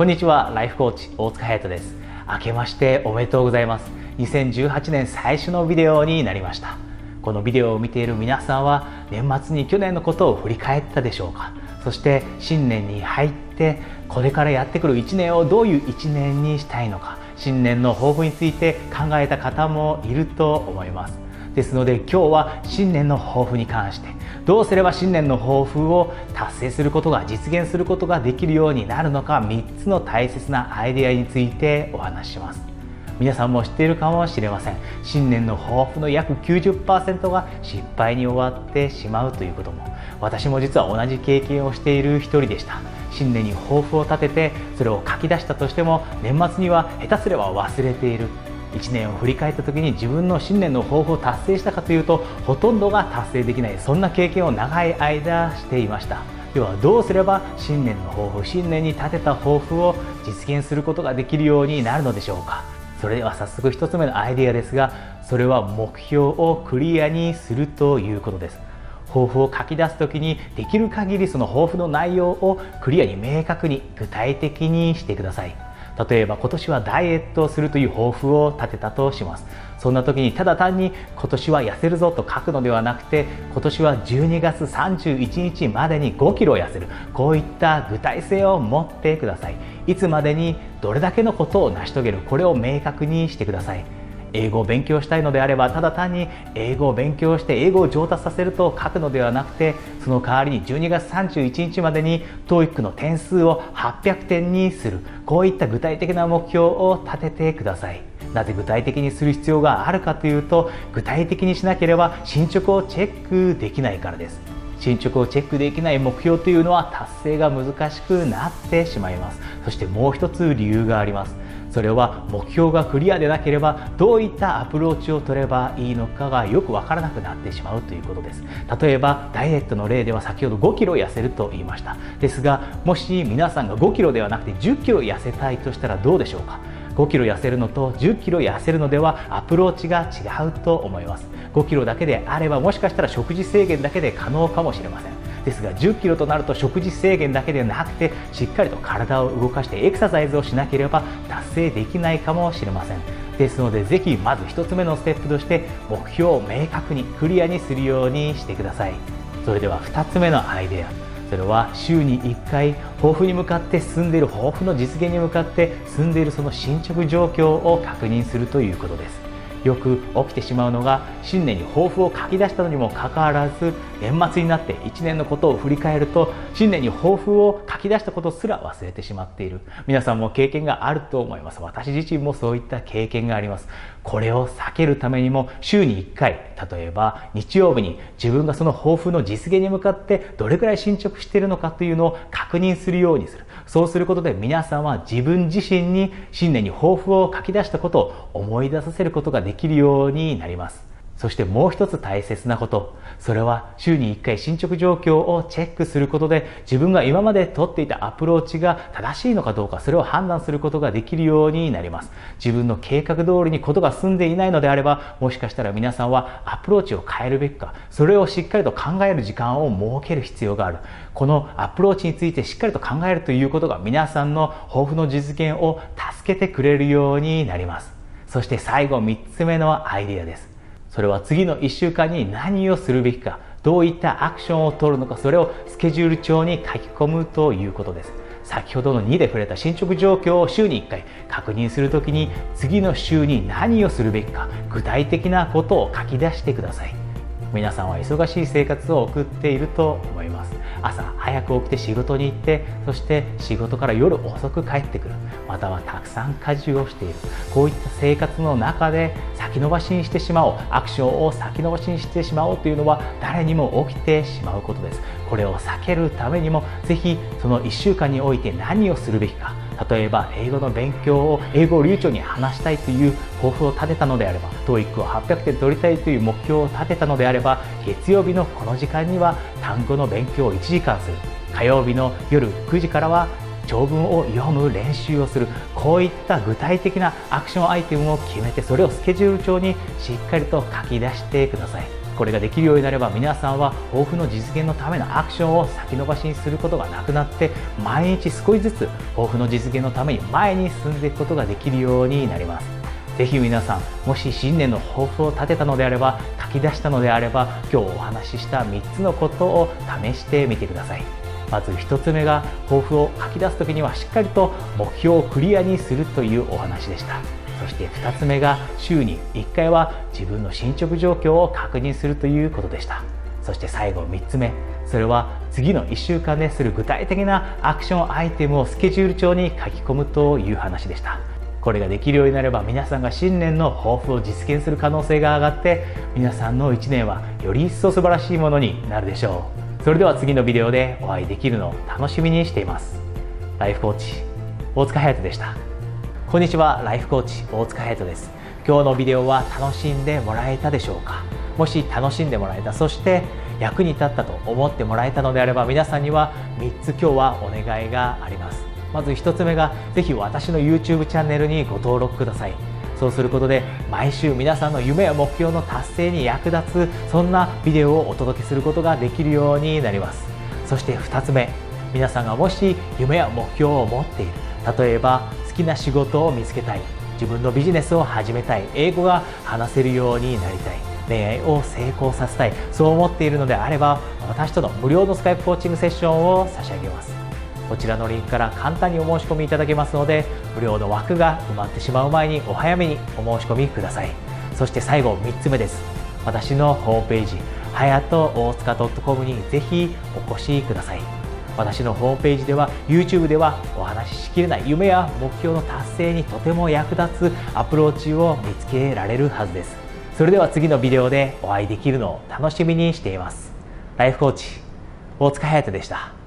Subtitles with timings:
[0.00, 1.94] こんにちはライフコーチ大塚隼人です。
[2.26, 3.90] 明けましておめでとうございます。
[4.16, 6.78] 2018年最初のビデオになりました。
[7.20, 11.52] このビデオを見ている皆さんは年末に去年のことを振り返ったでしょうか。
[11.84, 17.18] そして新年に入ってこれからやってくる1年をどういう1年にしたいのか。
[17.36, 21.29] 新年の抱負について考えた方もいると思います。
[21.54, 24.08] ですので今日は新年の抱負に関して
[24.44, 32.60] どうすれば新年の抱負を達成することが実現することができるようになるのか3つの大切なアイデアについてお話しします。
[33.20, 34.76] 皆さんも知っているかもしれません。
[35.02, 39.84] 新年の抱負の約90%が失敗に終わってしまうということも。
[40.22, 42.80] 私も実は同じ経験をしている一人でした。
[43.12, 48.28] 新年に抱負を立ててそれを書き出したとしても年末には下手すれば忘れている。
[48.72, 56.22] 1年を振り返った時に自分の新年の抱負を達成したかというとほとんどが達成できないそんな経験を長い間していました。
[56.54, 59.94] ではどうすれば新年の抱負新年に立てた抱負を
[60.26, 62.64] 実現することができるようになるのでしょうか。
[63.00, 68.58] それでは早速1つ目のアイデアですがそれは目標をクリアにするということです。
[69.08, 75.69] 抱負を書き出す時にできる限りその抱負の内容をクリアに明確に具体的にしてください。
[76.08, 79.44] 例えば今年はダイエットをするという抱負を立てたとします。
[79.78, 86.86] そんな時にただ単に今年は痩せるぞと書くのではなくて今年は12月31日までに5キロ痩せる。
[87.14, 89.56] こういった具体性を持ってください。
[89.86, 92.18] いつまでにどれだけのことを成し遂げる。
[92.18, 93.99] これを明確にしてください。
[94.32, 108.02] 英語を勉強したいのであればただ単に英語を勉強して英語を上達させると書くのではなくてその代わりに12月31日までに TOEIC の点数を800点にするこういった具体的な目標を立ててください
[108.34, 114.40] なぜ具体的にする必要があるかというと具体的にしなければ進捗をチェックできないからです。
[114.80, 119.40] 進捗をチェックできない目標というのは達成が難しくなってしまいます。
[119.64, 121.36] そしてもう一つ理由があります。
[121.70, 128.42] それは目標がクリアでなければどういったアプローチを取ればいいのかがよくわからなくなってしまうということです。
[128.80, 131.96] 例えばダイエットの例では先ほど5キロ痩せると言いました。
[132.18, 136.58] ですがもし皆さんが5キロではなくて10キロ痩せたいとしたらどうでしょうか
[136.96, 141.26] ？5キロ痩せるのと10キロ痩せるのではアプローチが違うと思います。
[141.54, 145.12] 5キロだけであればもしかしたら食事制限だけで可能かもしれません。
[145.44, 152.98] ですが1 0キロとなると食事制限だけではなくてしっかりと体を動かしてエクササイズをしなければ達成できないかもしれません。
[153.38, 158.92] ですのでぜひまず1つ目のステップとして目標を明確にクリアにするようにしてください。
[159.46, 161.10] それでは2つ目のアイデア。
[161.30, 169.29] それは週に1回抱負に向かって進んでいる抱負の実現に向かって進んでいるその進捗状況を確認するということです。
[169.64, 179.60] よく起きてしまうのが新年に抱負を書き出したのにもかかわらず年末になって1年のことを振り返ると新年に抱負を書き出したことすら忘れてしまっている。
[179.86, 181.60] 皆さんも経験があると思います。
[181.60, 183.68] 私自身もそういった経験があります。
[184.02, 186.32] これを避けるためにも週に1回
[186.70, 193.44] 例えば日曜日に自分がその抱負の実現に向かってどれくらい進捗しているのかというのを確認するようにする。
[193.66, 200.90] そうすることで皆さんは自分自身に新年に抱負を書き出したことを思い出させることができできるようになります
[201.20, 212.10] そしてもう一つ大切なこと、それは週に1回進捗状況をチェックすることで自分が今まで取っていたアプローチが正しいのかどうかそれを判断することができるようになります。
[212.42, 219.68] 自分の計画通りにことが進んでいないのであればもしかしたら皆さんはアプローチを変えるべきかそれをしっかりと考える時間を
[220.00, 220.78] 設ける必要がある。
[221.12, 225.82] このアプローチについてしっかりと考えるということが皆さんの抱負の実現を
[226.14, 227.99] 助けてくれるようになります。
[228.30, 230.48] そして最後3つ目のアイデアです。
[230.88, 238.12] それは次の1週間に何をするべきかどういったアクションを取るのかそれをスケジュール帳に書き込むということです。
[238.44, 246.94] 先ほどの2で触れた進捗状況を週に1回確認するときに次の週に何をするべきか具体的なことを書き出してください。
[247.52, 250.52] 皆さんは忙しい生活を送っていると思います。
[250.82, 255.14] 朝早く起きて仕事に行ってそして仕事から夜遅く帰ってくる。
[255.50, 257.14] またはたくさん家事をしている。
[257.52, 260.54] こういった生活の中で先延ばしにしてしまおう。
[260.70, 265.00] アクションを先延ばしにしてしまおうというのは誰にも起きてしまうことです。
[265.28, 269.52] これを避けるためにもぜひその1週間において何をするべきか。
[269.90, 273.12] 例えば英語の勉強を英語を流暢に話したいという
[273.42, 281.16] 抱負を立てたのであれば TOEIC を800点取りたいという目標を立てたのであれば月曜日のこの時間には単語の勉強を1時間する。
[281.54, 283.26] 火曜日の夜9時からは
[283.70, 285.46] 長文を読む練習をする
[285.76, 291.86] こういった具体的なアクションアイテムを決めてそれをスケジュール帳にしっかりと書き出してください。
[292.18, 297.50] これができるようになれば皆さんは抱負の実現のためのアクションを先延ばしにすることがなくなって
[297.82, 302.66] 毎日少しずつ抱負の実現のために前に進んでいくことができるようになります。
[303.16, 309.72] ぜひ皆さんもし新年の抱負を立てたのであれば書き出したのであれば今日お話しした3つのことを
[310.02, 311.19] 試してみてください。
[311.50, 317.20] まず1つ目が抱負を書き出す時にはしっかりと目標をクリアにするというお話でした。
[317.60, 323.02] そして2つ目が週に1回は自分の進捗状況を確認するということでした。
[323.42, 324.52] そして最後3つ目
[324.86, 331.20] それは次の1週間でする具体的なアクションアイテムをスケジュール帳に書き込むという話でした。
[331.60, 339.69] これができるようになれば皆さんが新年の抱負を実現する可能性が上がって皆さんの1年はより一層素晴らしいものになるでしょう。
[339.82, 343.00] それでは次のビデオでお会いできるのを楽しみにしています。
[343.58, 344.12] ライフコーチ
[344.74, 345.56] 大塚隼人でした。
[346.30, 348.30] こんにちはライフコーチ大塚隼人です。
[348.66, 351.24] 今日のビデオは楽しんでもらえたでしょうか？
[351.56, 353.22] もし楽しんでもらえたそして
[353.58, 358.66] 役に立ったと思ってもらえたのであれば皆さんには3つ今日はお願いがあります。
[358.92, 362.52] まず1つ目がぜひ私の YouTube チャンネルにご登録ください。
[363.00, 370.22] そうすることで毎週皆さんの夢や目標の達成に役立つそんなビデオをお届けすることができるようになります。
[370.66, 371.48] そして2つ目
[371.94, 374.32] 皆さんがもし夢や目標を持っている
[374.78, 376.80] 例えば好きな仕事を見つけたい
[377.14, 380.76] 自分のビジネスを始めたい英語が話せるようになりたい
[381.08, 387.29] 恋愛を成功させたいそう思っているのであれば私との無料のスカイプコーチングセッションを差し上げます。
[387.70, 390.24] こちらのリンクから簡単にお申し込みいただけますので
[390.56, 394.10] 無料の枠が埋まってしまう前にお早めにお申し込みください。
[394.56, 395.80] そして最後3つ目です。
[396.26, 397.36] 私のホームページ
[397.72, 399.94] はやと大塚 .com にぜひ
[400.28, 401.00] お越しください。
[401.56, 409.76] 私のホームページでは YouTube ではお話ししきれない夢や目標の達成にとても役立つアプローチを見つけられるはずです。
[410.18, 413.52] それでは次のビデオでお会いできるのを楽しみにしています。
[413.96, 414.44] ライフコーチ
[415.20, 416.19] 大塚隼人でした。